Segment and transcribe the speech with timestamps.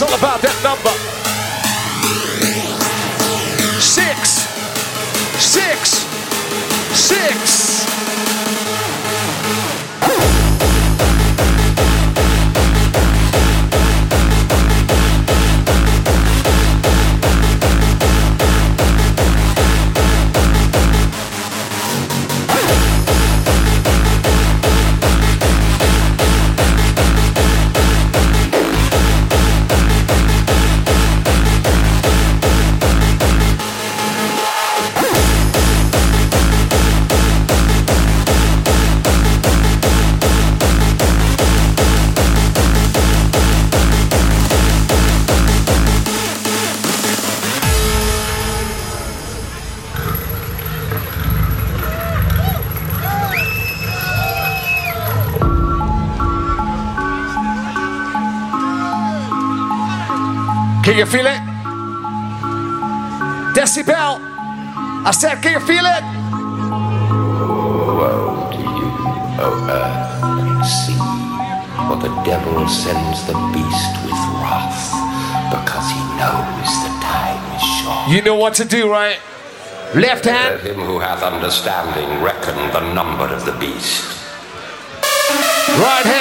[0.00, 0.97] It's all about that number.
[60.98, 61.40] You feel it?
[63.54, 64.18] Decibel.
[65.06, 66.02] I said, can you feel it?
[67.94, 68.90] Woe to you,
[69.38, 70.98] O earth and sea,
[71.86, 74.90] for the devil sends the beast with wrath,
[75.54, 78.10] because he knows the time is short.
[78.10, 79.20] You know what to do, right?
[79.94, 80.62] Left hand.
[80.62, 84.04] Let him who hath understanding reckon the number of the beast.
[85.78, 86.17] Right hand.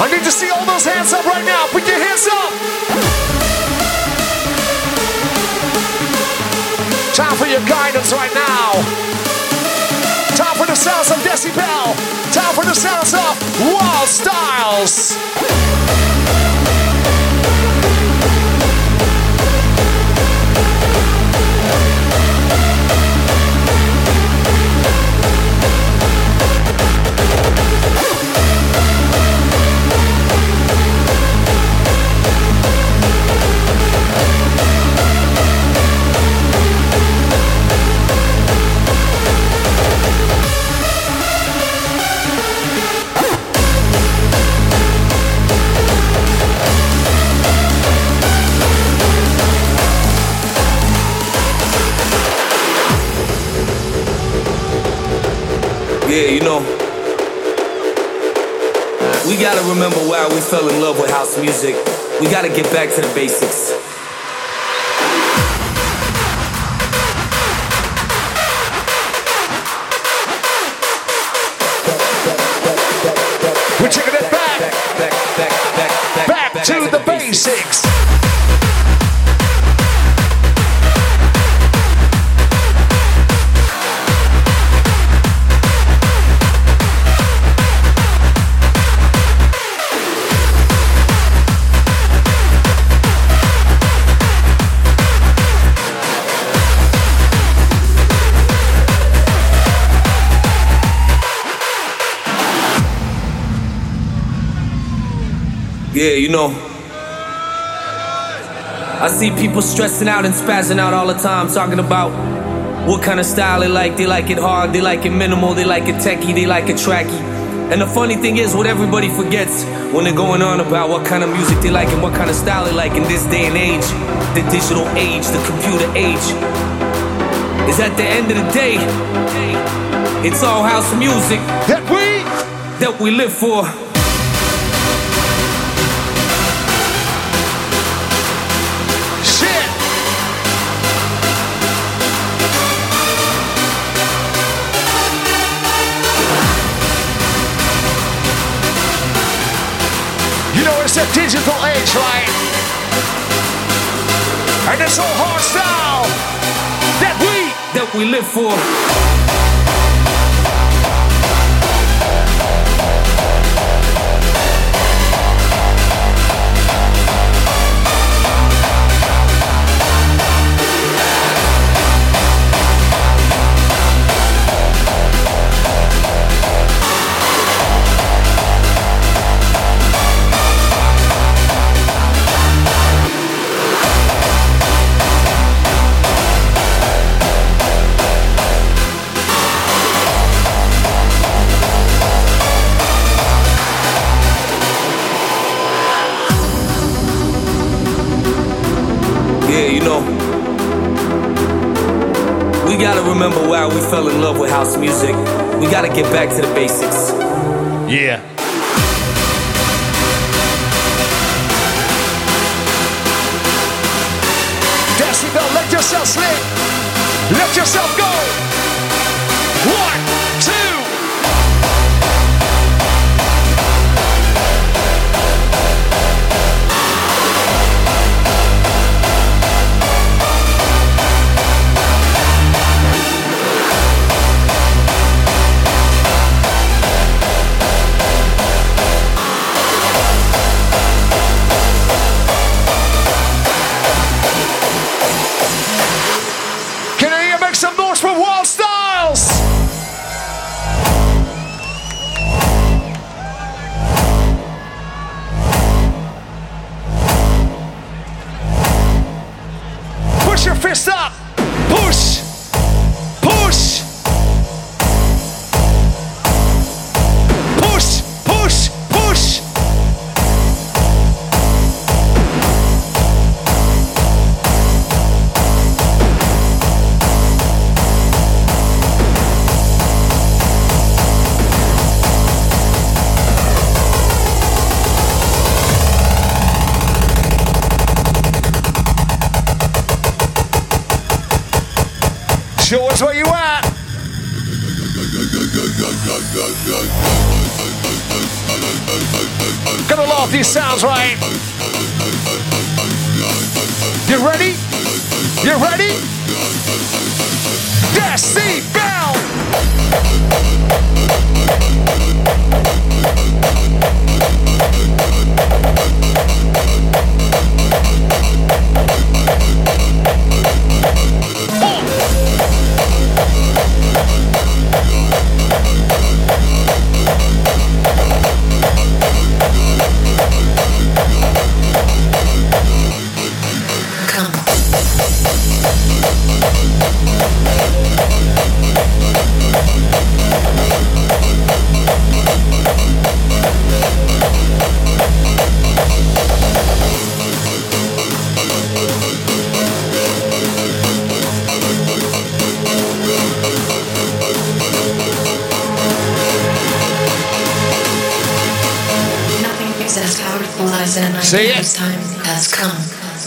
[0.00, 1.66] I need to see all those hands up right now.
[1.68, 2.50] Put your hands up.
[7.12, 8.72] Time for your guidance right now.
[10.40, 11.92] Time for the sounds of Decibel.
[12.32, 15.18] Time for the sounds of Wildstylez.
[56.10, 56.58] Yeah, you know,
[59.28, 61.76] we gotta remember why we fell in love with house music.
[62.20, 63.79] We gotta get back to the basics.
[106.00, 106.48] Yeah, you know.
[109.04, 112.08] I see people stressing out and spazzing out all the time, talking about
[112.88, 113.98] what kind of style they like.
[113.98, 116.76] They like it hard, they like it minimal, they like it techie, they like it
[116.76, 117.20] tracky.
[117.70, 121.22] And the funny thing is, what everybody forgets when they're going on about what kind
[121.22, 123.58] of music they like and what kind of style they like in this day and
[123.58, 123.84] age,
[124.32, 126.26] the digital age, the computer age,
[127.68, 128.76] is at the end of the day,
[130.26, 132.24] it's all house music That we
[132.80, 133.89] that we live for.
[150.92, 152.26] It's a digital age, right?
[154.72, 156.02] And it's all hard style
[156.98, 159.09] that we that we live for.
[203.74, 205.14] We fell in love with house music.
[205.60, 207.12] We gotta get back to the basics.
[207.88, 208.20] Yeah.
[214.98, 216.40] Decibel, let yourself slip.
[217.38, 218.19] Let yourself go.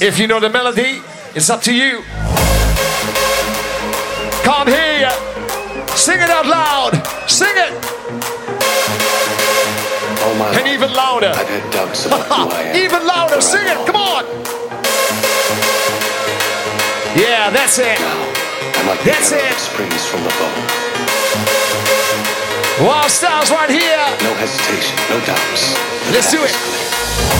[0.04, 1.02] If you know the melody,
[1.34, 2.04] it's up to you.
[4.44, 5.14] Can't hear you.
[5.96, 6.92] Sing it out loud.
[7.30, 7.72] Sing it.
[10.20, 11.32] All my And even louder.
[11.32, 12.76] I've had doubts about who I am.
[12.84, 13.40] even louder.
[13.40, 13.80] Sing it.
[13.88, 14.26] Come on.
[17.16, 17.98] Yeah, that's it.
[17.98, 18.28] Now,
[18.76, 19.56] I'm like That's it.
[19.56, 20.52] springs from the bow.
[22.84, 24.04] Wildstylez right here.
[24.20, 25.80] No hesitation, no doubts.
[26.12, 27.33] Let's do it.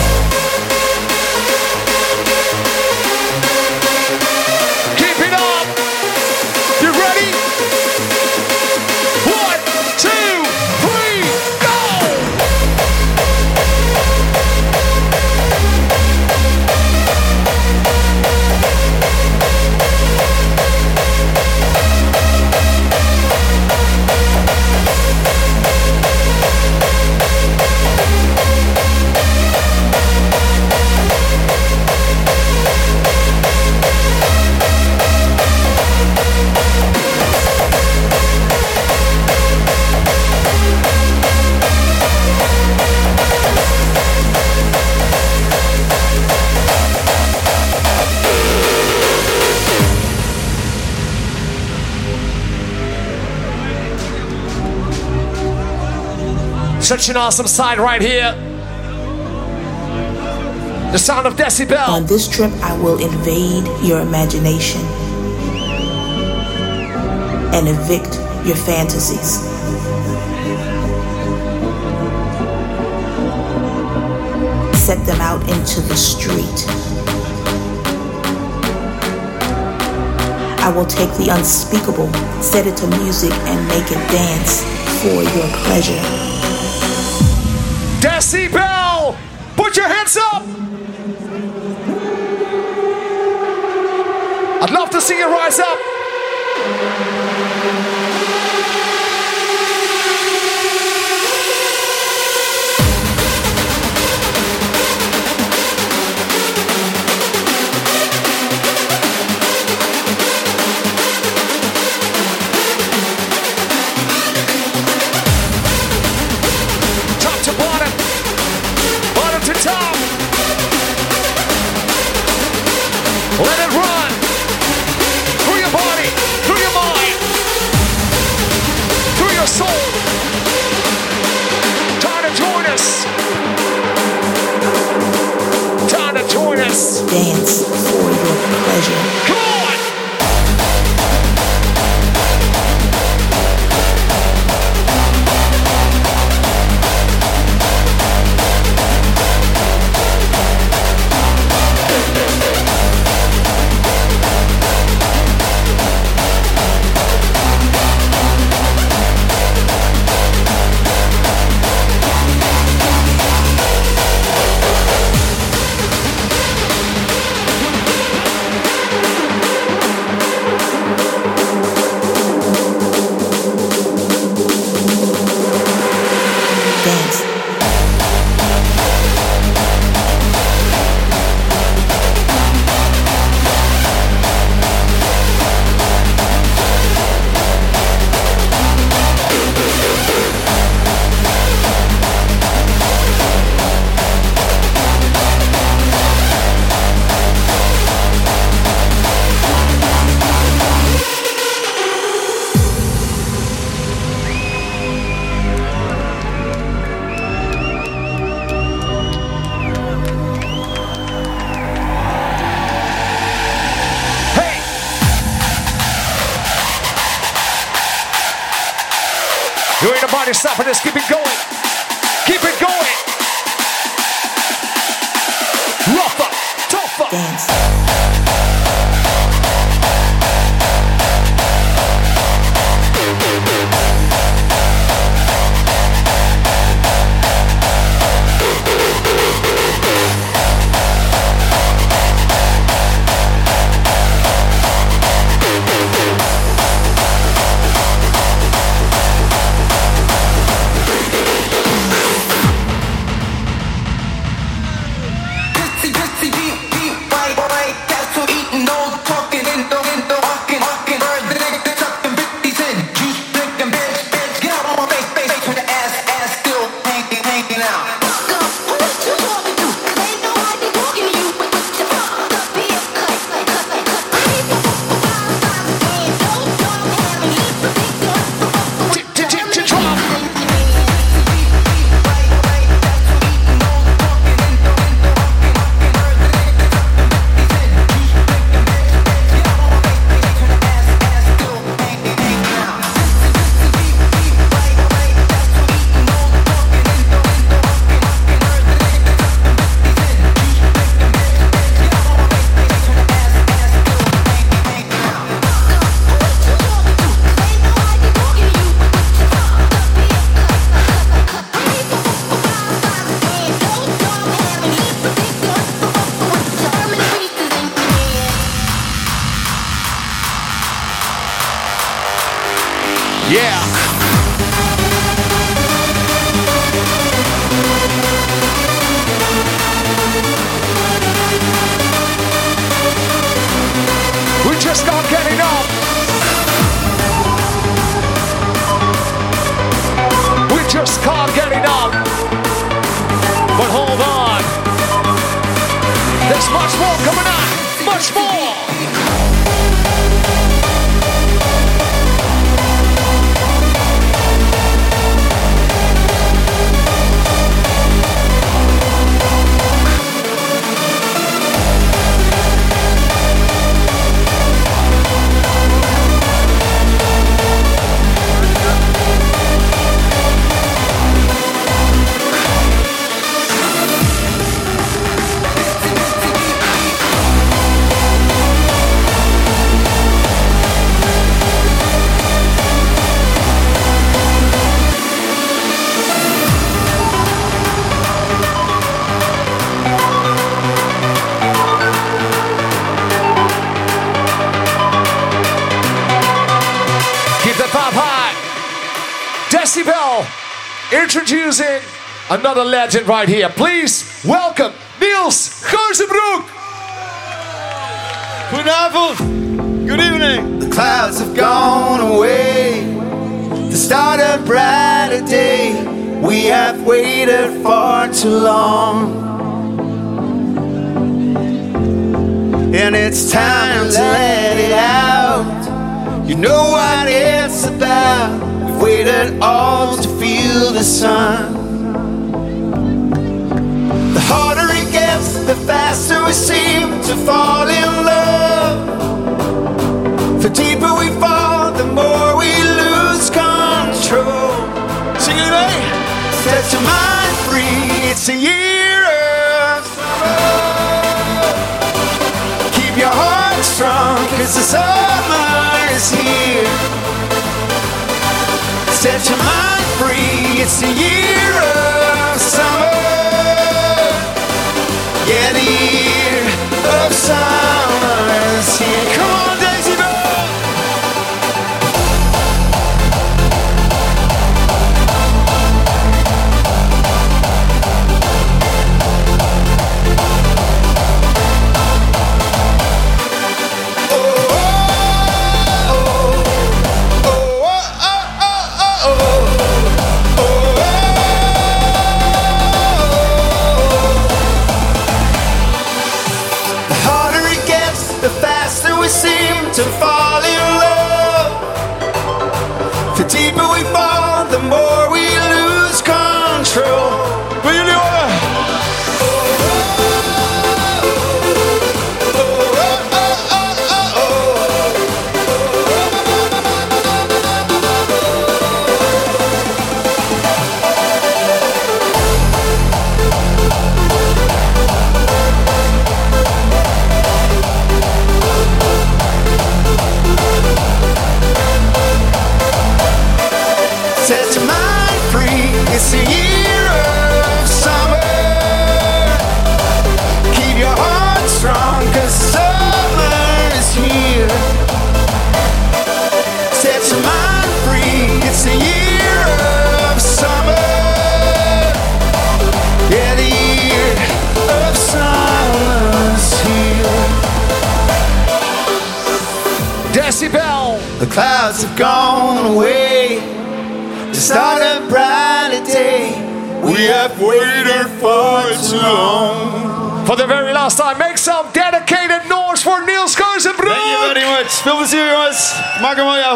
[56.84, 58.32] Such an awesome side right here.
[60.92, 61.88] The sound of decibel.
[61.88, 64.82] On this trip, I will invade your imagination
[67.54, 69.40] and evict your fantasies.
[74.78, 76.68] Set them out into the street.
[80.60, 82.12] I will take the unspeakable,
[82.42, 84.62] set it to music, and make it dance
[85.00, 86.33] for your pleasure.
[88.04, 89.16] Decibel!
[89.56, 90.42] Put your hands up!
[94.62, 95.93] I'd love to see you rise up.
[129.46, 129.66] soul.
[132.00, 133.04] Time to join us.
[135.90, 137.02] Time to join us.
[137.10, 139.26] Dance for your pleasure.
[139.26, 139.63] Come on.
[176.84, 177.33] Dance.
[399.64, 400.26] Decibel
[400.92, 401.80] introducing
[402.28, 403.48] another legend right here.
[403.48, 406.44] Please welcome Niels Geuzenbroek.
[408.50, 409.86] Goedenavond.
[409.86, 410.58] Good evening.
[410.58, 412.82] The clouds have gone away
[413.70, 415.72] to start a brighter day.
[416.20, 419.24] We have waited far too long.
[422.74, 426.28] And it's time to let it out.
[426.28, 428.53] You know what it's about
[428.84, 431.54] waited all to feel the sun.
[434.12, 438.76] The harder it gets, the faster we seem to fall in love.
[440.42, 444.52] The deeper we fall, the more we lose control.
[445.24, 445.80] Sing it away.
[446.44, 448.10] Set your mind free.
[448.10, 449.00] It's a year
[449.72, 451.48] of summer.
[452.76, 455.48] Keep your heart strong, cause the summer
[455.96, 456.43] is here.
[459.04, 461.52] Set your mind free, it's the year
[462.32, 462.90] of summer.
[465.28, 467.63] Yeah, the year of summer.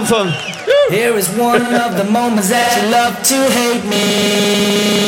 [0.09, 5.08] Here is one of the moments that you love to hate me.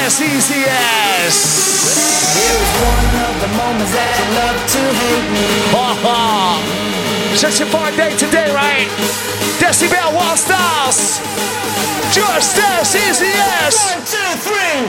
[0.00, 1.34] As easy as.
[2.80, 5.46] One of the moments that you love to hate me.
[5.74, 6.62] Ha
[7.34, 8.88] Such a fun day today, right?
[9.58, 11.20] Decibel Wildstylez.
[12.14, 13.74] Just as easy as.
[13.74, 14.88] One, two, three.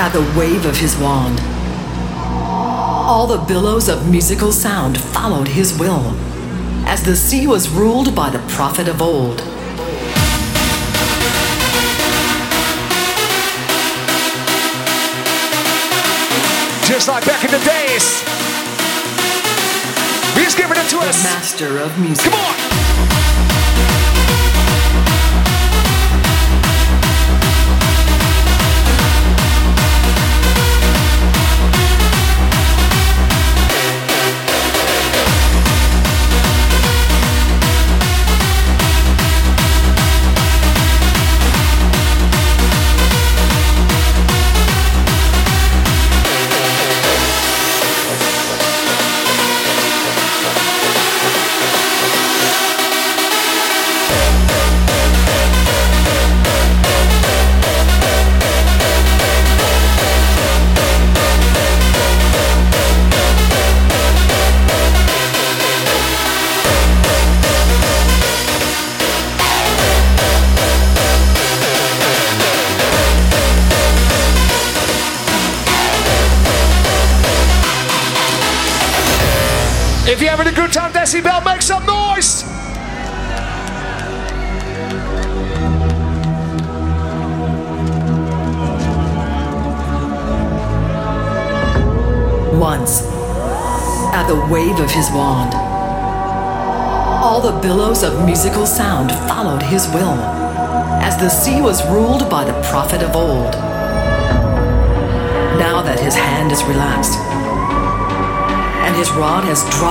[0.00, 1.38] At the wave of his wand,
[3.06, 6.14] all the billows of musical sound followed his will,
[6.86, 9.40] as the sea was ruled by the prophet of old.
[16.86, 18.22] Just like back in the days.
[20.34, 21.24] He's giving it to The us.
[21.24, 22.24] master of music.
[22.24, 22.69] Come on.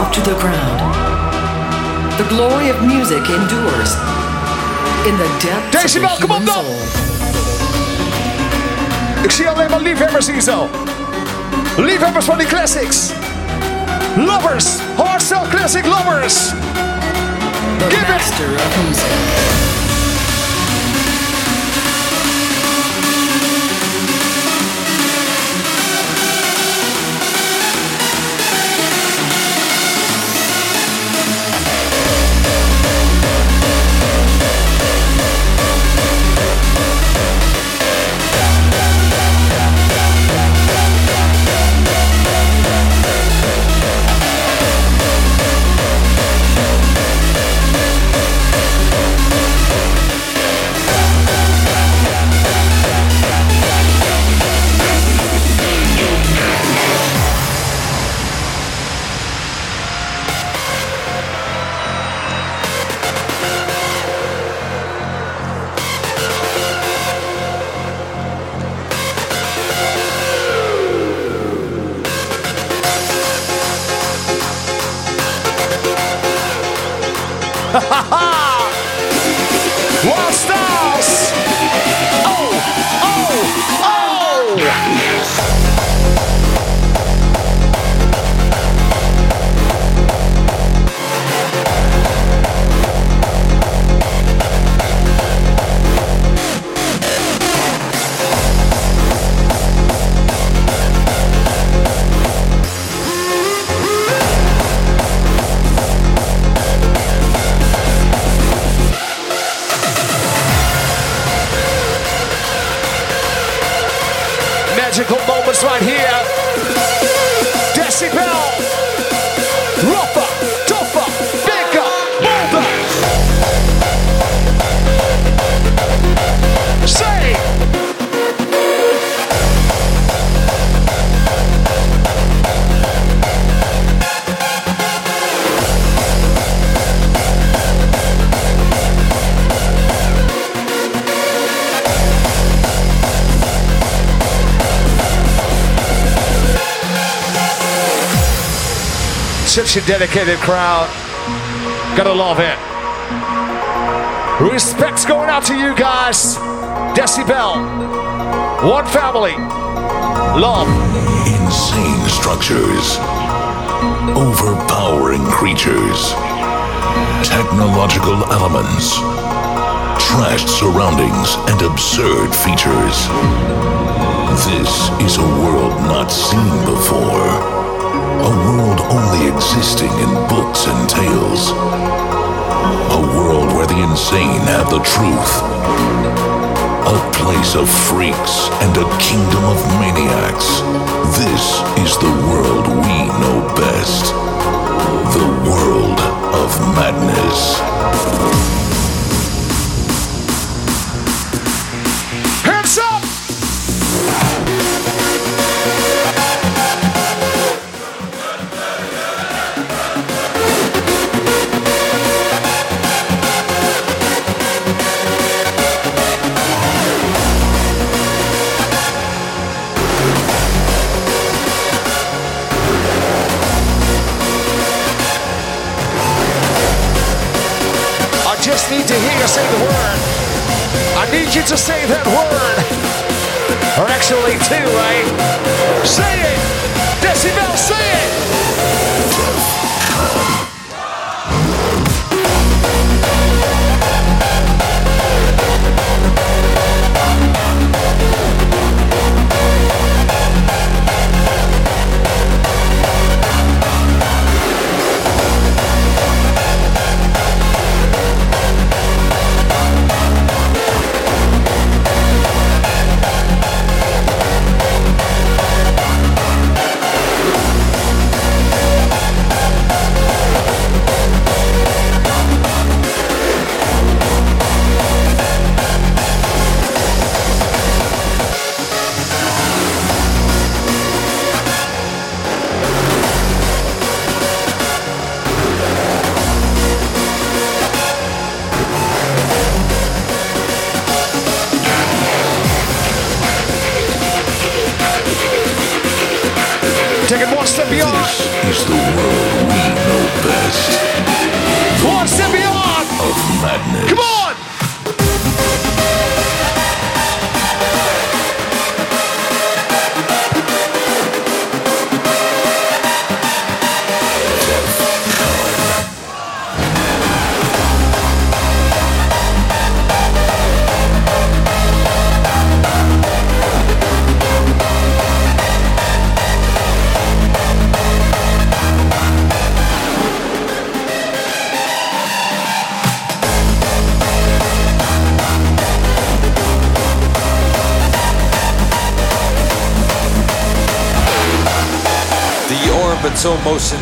[0.10, 0.80] Dropped to the ground,
[2.18, 3.94] the glory of music endures
[5.08, 6.76] in the depths Decibel, of the come on, human soul.
[9.24, 10.70] Ik zie alleen maar liefhebbers hier zo.
[11.78, 13.12] Liefhebbers van die classics.
[14.16, 14.66] Lovers.
[14.96, 16.34] Hardstyle classic lovers.
[17.78, 18.32] The Give it!
[18.66, 19.69] of music.
[149.60, 150.88] Such a dedicated crowd.
[151.98, 152.56] Gotta love it.
[154.42, 156.38] Respect's going out to you guys.
[156.96, 157.60] Decibel.
[158.64, 159.34] One family.
[160.40, 160.70] Love.
[161.28, 162.96] Insane structures.
[164.16, 166.14] Overpowering creatures.
[167.28, 168.96] Technological elements.
[170.00, 172.96] Trashed surroundings and absurd features.
[174.48, 177.59] This is a world not seen before.
[178.20, 181.52] A world only existing in books and tales.
[182.92, 185.34] A world where the insane have the truth.
[186.84, 190.60] A place of freaks and a kingdom of maniacs.
[191.16, 194.12] This is the world we know best.
[195.16, 196.00] The world
[196.36, 197.56] of madness.
[231.30, 232.58] Need you to say that word.
[233.78, 235.06] Or actually two, right?
[235.86, 236.40] Say it!
[237.06, 237.79] Decibel, say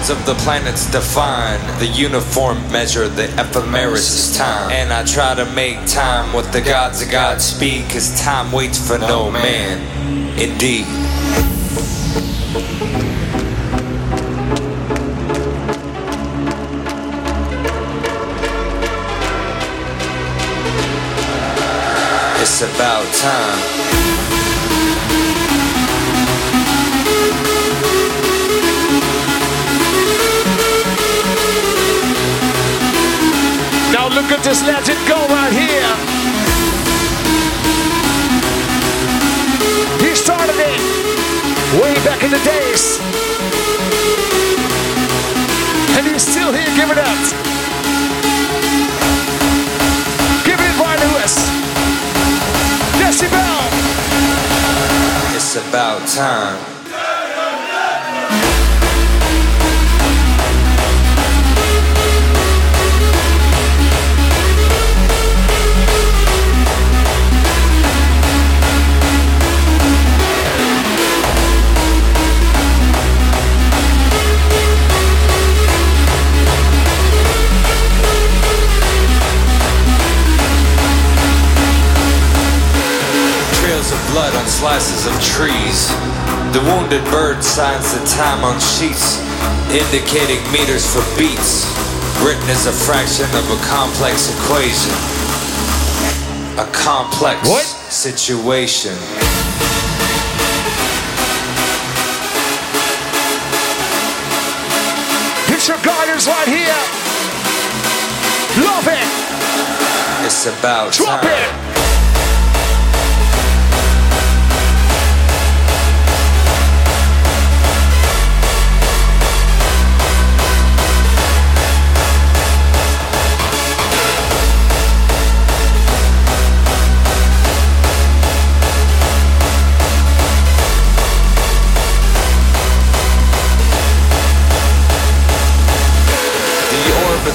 [0.10, 4.72] of the planets define the uniform measure, the ephemeris time.
[4.72, 8.98] And I try to make time with the gods of Godspeed, cause time waits for
[8.98, 9.82] no man.
[10.40, 10.86] Indeed.
[22.40, 24.17] It's about time.
[34.48, 35.92] Now let it go right here.
[40.00, 40.80] He started it
[41.82, 42.98] way back in the days.
[45.98, 47.24] And he's still here giving it.
[50.46, 51.36] Give it right us.
[53.02, 53.68] Decibel.
[55.36, 56.77] It's about time.
[84.48, 85.92] Slices of trees.
[86.56, 89.20] The wounded bird signs the time on sheets,
[89.70, 91.68] indicating meters for beats.
[92.24, 94.96] Written as a fraction of a complex equation.
[96.58, 97.48] A complex
[97.94, 98.96] situation.
[105.48, 106.82] Future guidance right here.
[108.66, 109.08] Love it.
[110.26, 111.32] It's about Drop time.
[111.32, 111.67] it.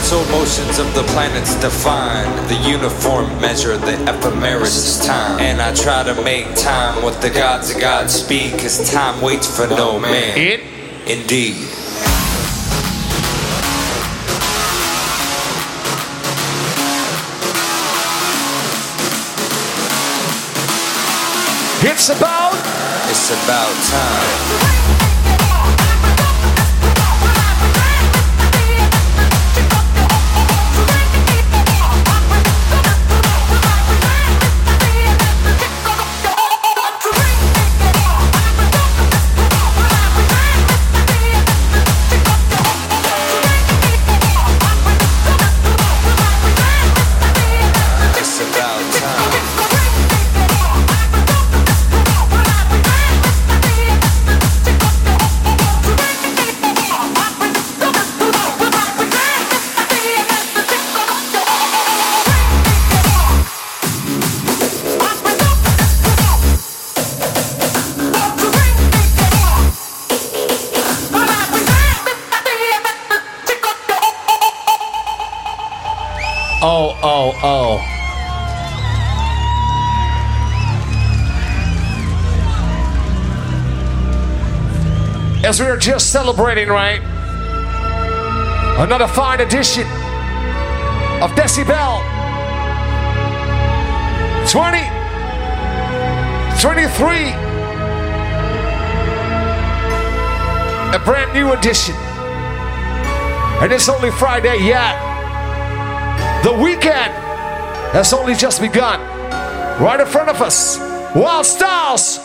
[0.02, 5.38] Orbital motions of the planets define the uniform measure, the ephemeris time.
[5.38, 9.68] And I try to make time with the gods of Godspeed, cause time waits for
[9.68, 10.36] no man.
[10.36, 10.60] It.
[11.06, 11.54] Indeed.
[21.84, 22.54] It's about.
[23.08, 24.71] It's about time.
[85.52, 87.02] As we are just celebrating, right?
[88.78, 89.82] Another fine edition
[91.20, 92.00] of Decibel
[94.48, 94.80] 20
[96.58, 97.32] 23.
[100.96, 101.94] A brand new edition.
[103.60, 104.96] And it's only Friday yet.
[106.44, 107.12] The weekend
[107.92, 109.00] has only just begun.
[109.82, 110.78] Right in front of us.
[111.12, 112.21] Wildstylez,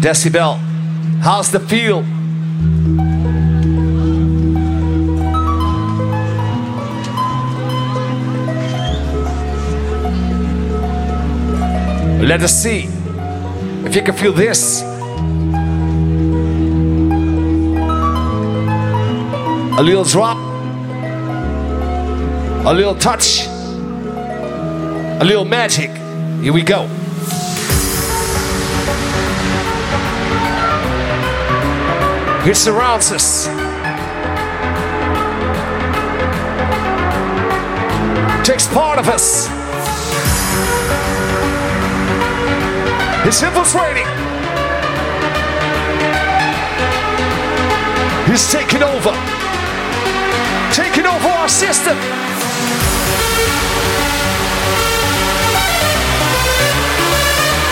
[0.00, 0.56] Decibel,
[1.20, 2.00] how's the feel?
[12.26, 12.88] Let us see
[13.84, 14.80] if you can feel this.
[19.78, 20.38] A little drop,
[22.64, 23.46] a little touch,
[25.20, 25.90] a little magic.
[26.40, 26.88] Here we go.
[32.42, 33.44] It surrounds us.
[38.46, 39.46] Takes part of us.
[43.26, 44.06] It's infiltrating.
[48.26, 49.12] He's taking over.
[50.72, 51.98] Taking over our system.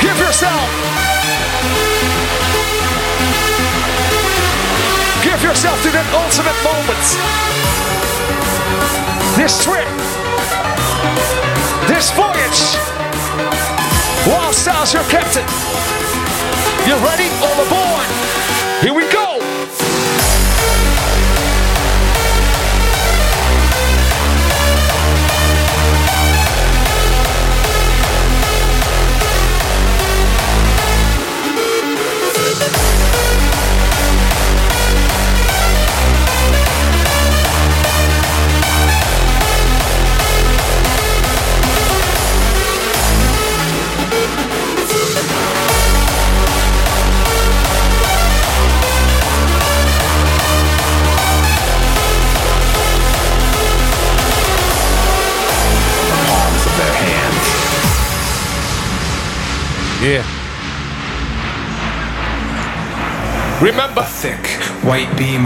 [0.02, 1.07] Give yourself.
[5.48, 7.04] Yourself to that ultimate moment.
[9.32, 9.88] This trip.
[11.88, 12.76] This voyage.
[14.28, 15.48] Wildstylez, your captain.
[16.84, 17.32] You ready?
[17.40, 18.04] All aboard.
[18.82, 19.17] Here we go.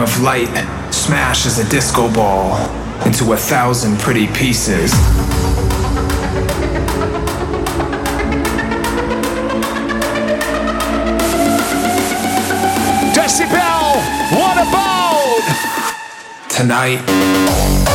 [0.02, 0.48] Of light
[0.92, 2.56] smashes a disco ball
[3.06, 4.90] into a thousand pretty pieces.
[13.14, 13.94] Decibel,
[14.36, 15.42] what about?
[16.48, 17.91] Tonight,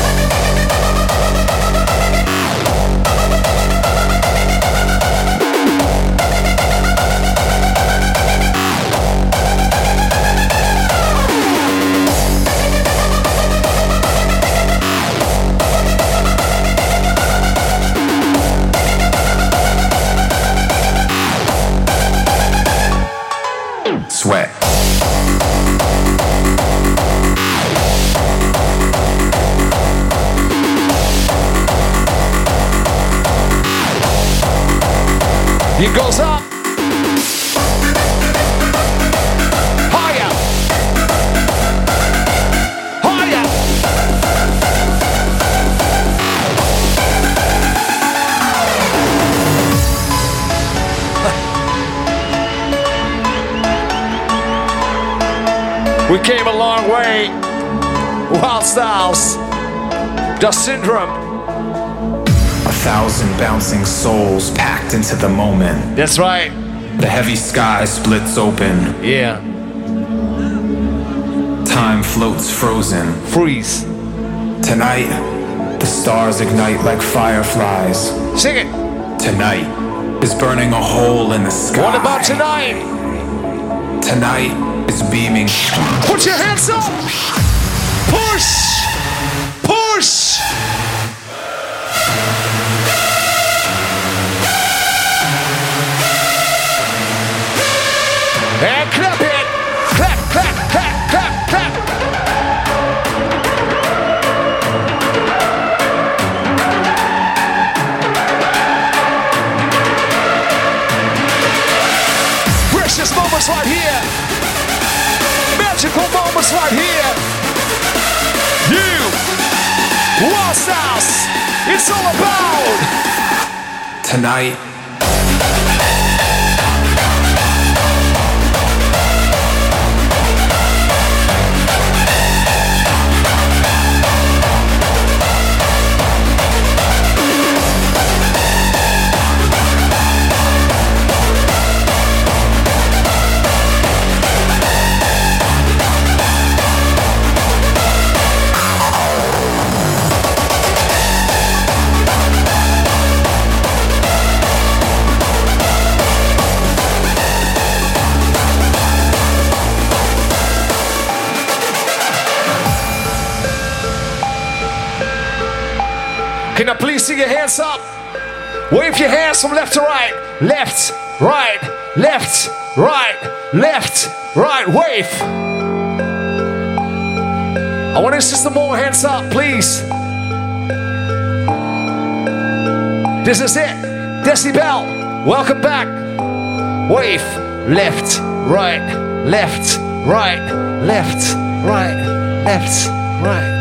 [35.78, 36.42] He goes up.
[39.94, 40.32] Higher.
[43.04, 43.46] Higher.
[56.12, 57.30] We came a long way.
[58.42, 59.38] Wildstylez.
[60.42, 61.37] The Syndrome.
[62.88, 65.98] Thousand bouncing souls packed into the moment.
[65.98, 66.52] That's right.
[67.02, 69.04] The heavy sky splits open.
[69.04, 69.42] Yeah.
[71.66, 73.12] Time floats frozen.
[73.26, 73.84] Freeze.
[74.64, 75.10] Tonight,
[75.82, 78.08] the stars ignite like fireflies.
[78.42, 78.72] Sing it.
[79.20, 79.68] Tonight
[80.24, 81.82] is burning a hole in the sky.
[81.82, 82.80] What about tonight?
[84.02, 85.50] Tonight is beaming.
[86.08, 86.88] Put your hands up.
[88.08, 88.78] Push.
[89.62, 90.67] Push.
[115.98, 117.10] Magical moments right here.
[118.70, 121.26] You, Lost House.
[121.68, 122.78] It's all about.
[124.04, 124.67] Tonight,
[166.58, 167.80] Can I please see your hands up?
[168.72, 170.12] Wave your hands from left to right.
[170.42, 170.92] Left,
[171.22, 171.62] right,
[171.96, 173.16] left, right,
[173.54, 174.68] left, right.
[174.68, 175.22] Wave.
[177.96, 179.82] I want to see some more hands up, please.
[183.24, 183.76] This is it.
[184.26, 185.88] Decibel, welcome back.
[186.90, 187.22] Wave.
[187.70, 188.82] Left, right,
[189.28, 189.78] left,
[190.08, 190.42] right,
[190.82, 191.94] left, right,
[192.44, 192.88] left,
[193.24, 193.57] right.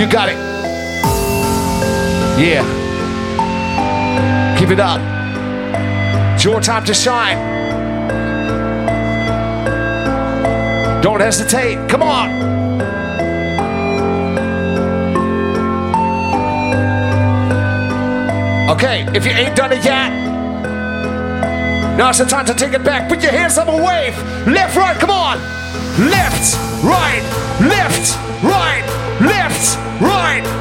[0.00, 0.38] You got it.
[2.40, 2.64] Yeah.
[4.58, 4.98] Keep it up.
[6.34, 7.36] It's your time to shine.
[11.02, 11.86] Don't hesitate.
[11.90, 12.30] Come on.
[18.70, 20.08] Okay, if you ain't done it yet,
[21.98, 23.06] now's the time to take it back.
[23.06, 24.16] Put your hands up and wave.
[24.46, 25.36] Left, right, come on.
[26.08, 27.20] Left, right,
[27.60, 28.86] left, right,
[29.20, 30.59] left, right,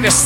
[0.00, 0.21] Just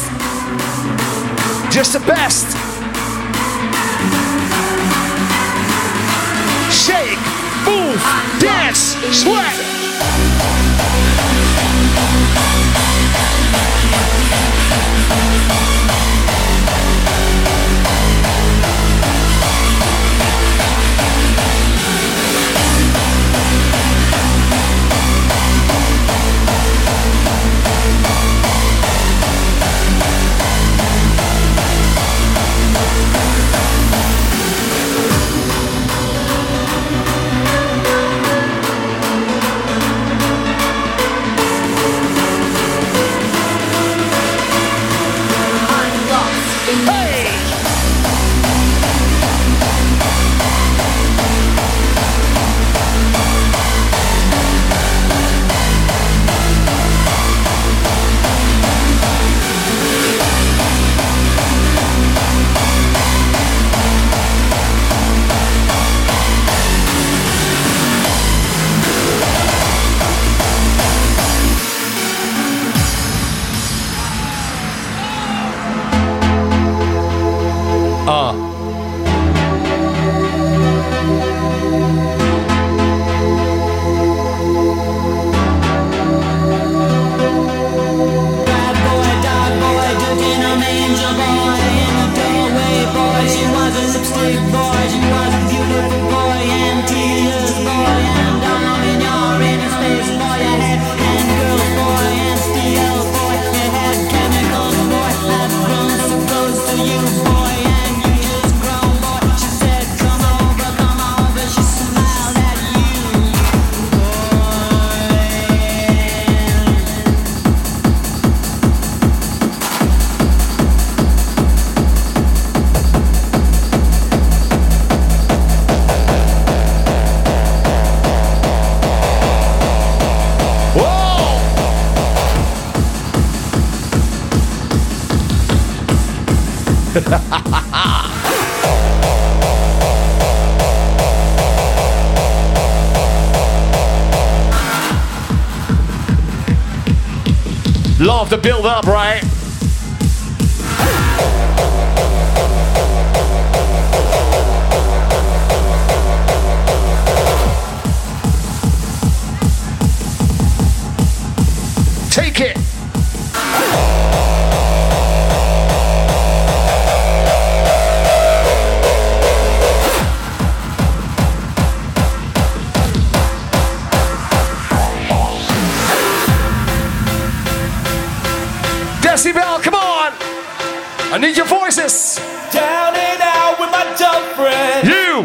[181.09, 182.19] I need your voices.
[182.51, 184.83] Down and out with my dumb friend.
[184.83, 185.23] You.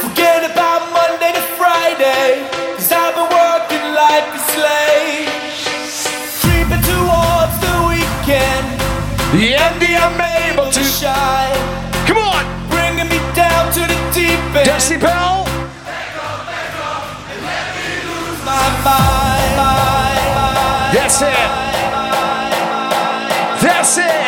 [0.00, 2.48] Forget about Monday to Friday.
[2.74, 5.28] Cause I've been working like a slave.
[6.40, 8.66] Creeping towards the weekend.
[9.36, 10.16] The Andy, I'm
[10.48, 11.60] able to shine.
[12.08, 12.42] Come on.
[12.70, 14.66] Bringing me down to the deep end.
[14.66, 15.44] Decibel.
[18.48, 19.30] My mind.
[20.94, 21.69] That's it.
[23.96, 24.19] That's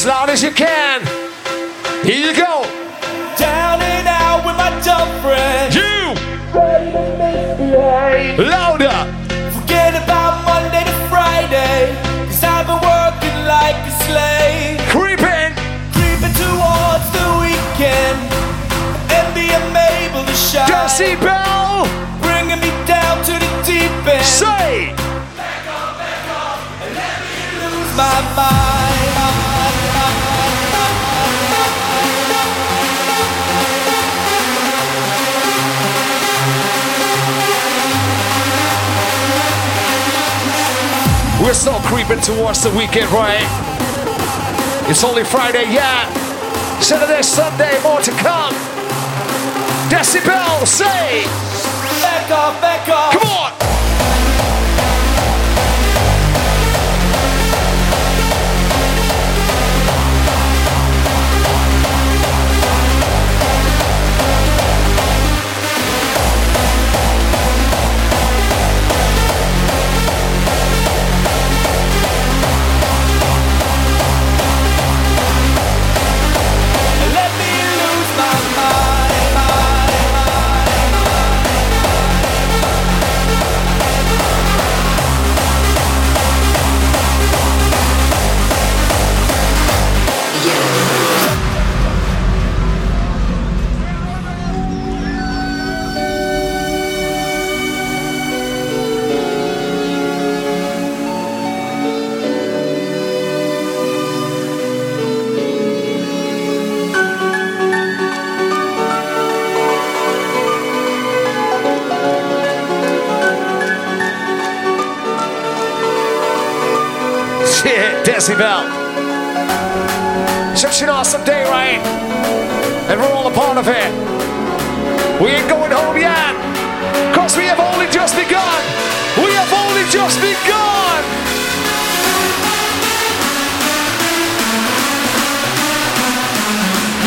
[0.00, 1.04] As loud as you can.
[2.08, 2.64] Here you go.
[3.36, 5.68] Down and out with my dumb friend.
[5.76, 6.16] You.
[8.48, 8.96] Louder.
[9.52, 11.92] Forget about Monday to Friday.
[12.24, 14.80] Cause I've been working like a slave.
[14.88, 15.52] Creeping.
[15.92, 18.24] Creeping towards the weekend.
[19.12, 20.64] And being able to shine.
[20.64, 21.84] Decibel.
[22.24, 24.24] Bringing me down to the deep end.
[24.24, 24.96] Say.
[25.36, 28.79] Back off, back off, and let me lose my mind.
[41.50, 43.42] We're still creeping towards the weekend, right?
[44.88, 46.08] It's only Friday, yeah.
[46.80, 48.54] Saturday, Sunday, more to come.
[49.90, 51.24] Decibel, say.
[52.02, 53.12] Back off, back off.
[53.14, 53.49] Come on.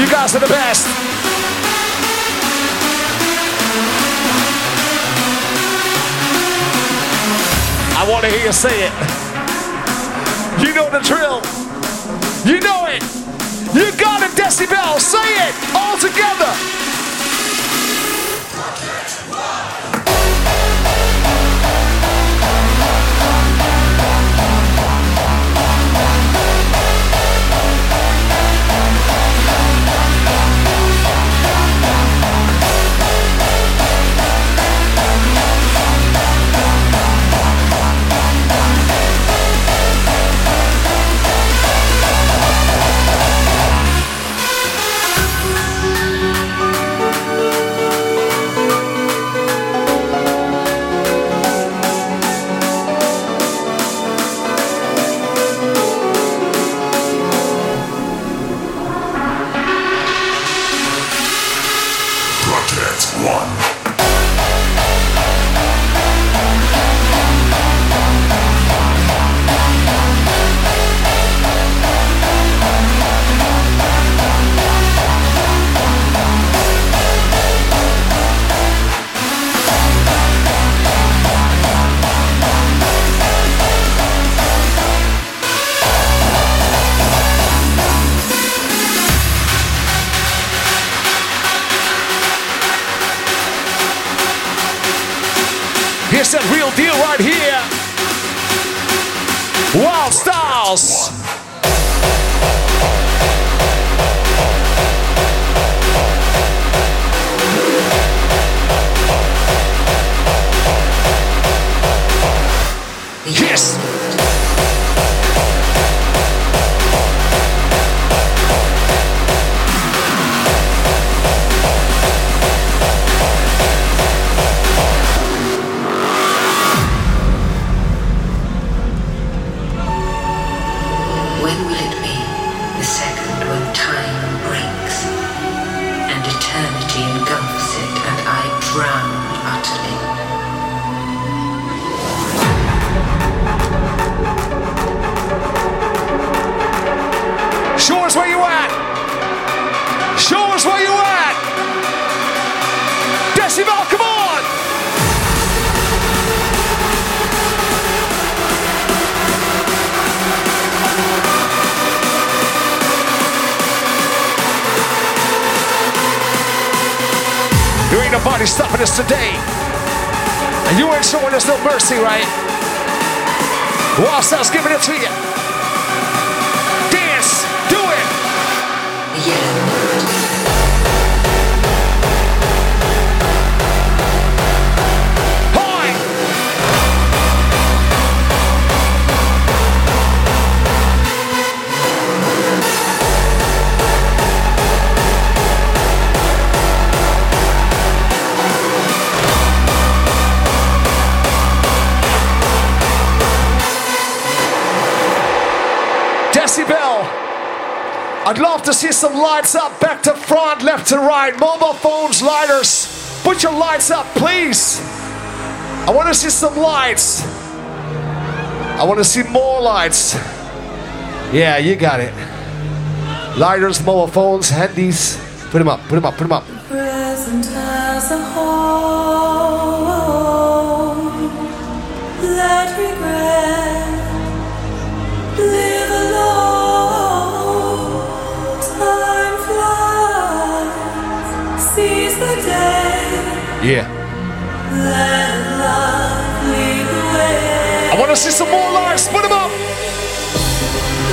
[0.04, 0.86] You guys are the best.
[7.96, 8.92] I want to hear you say it.
[10.60, 11.40] You know the drill.
[12.44, 13.02] You know it.
[13.74, 15.00] You got it, Decibel.
[15.00, 16.83] Say it all together.
[211.32, 213.22] Mobile phones, lighters.
[213.24, 214.80] Put your lights up, please.
[215.88, 217.24] I want to see some lights.
[218.80, 220.16] I want to see more lights.
[221.32, 222.14] Yeah, you got it.
[223.38, 225.18] Lighters, mobile phones, handies.
[225.52, 226.44] Put them up, put them up, put them up.
[243.64, 243.88] Yeah.
[247.94, 249.08] I want to see some more lights.
[249.08, 249.50] Put them up.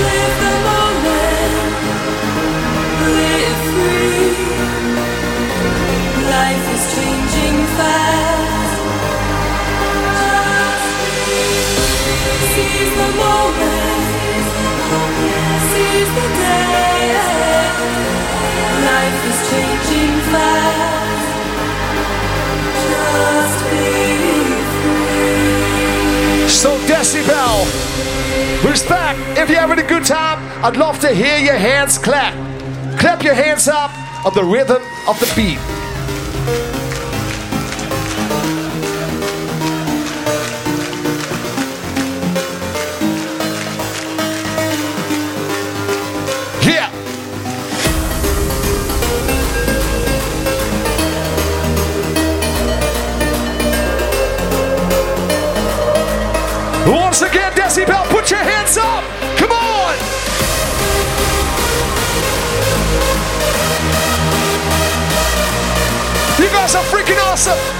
[0.02, 1.52] Live the moment,
[3.06, 4.34] live free.
[6.26, 8.82] Life is changing fast.
[12.50, 14.44] Seize the moment,
[15.70, 17.14] seize the day.
[18.90, 21.09] Life is changing fast.
[26.48, 27.64] So Decibel,
[28.68, 29.18] respect.
[29.38, 32.34] If you're having a good time, I'd love to hear your hands clap.
[32.98, 33.90] Clap your hands up
[34.26, 35.79] on the rhythm of the beat.
[67.48, 67.79] Are freaking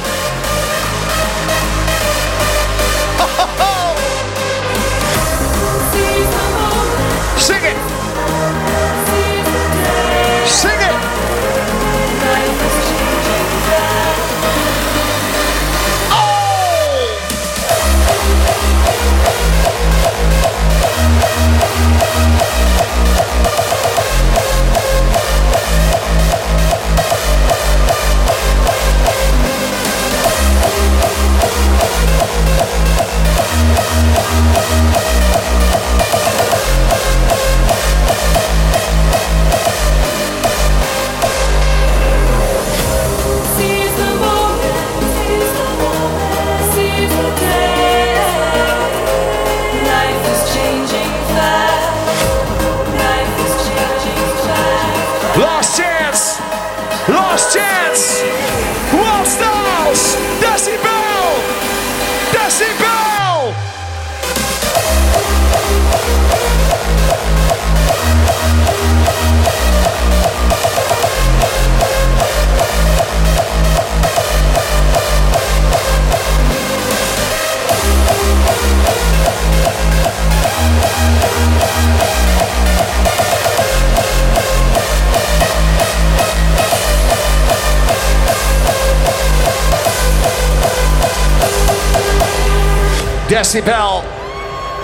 [93.51, 94.05] Decibel,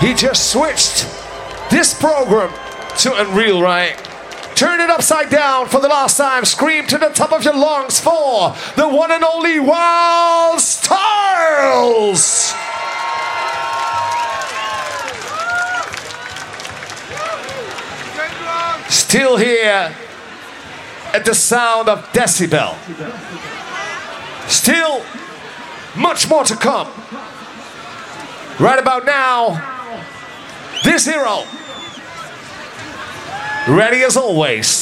[0.01, 1.07] he just switched
[1.71, 2.51] this program
[2.97, 3.95] to Unreal, right?
[4.55, 6.43] Turn it upside down for the last time.
[6.43, 10.83] Scream to the top of your lungs for the one and only Wildstylez.
[18.89, 19.95] Still here
[21.13, 22.75] at the sound of Decibel.
[24.49, 25.05] Still
[25.95, 26.96] much more to come.
[28.59, 29.49] Right about now,
[30.83, 31.43] this hero,
[33.67, 34.76] ready as always,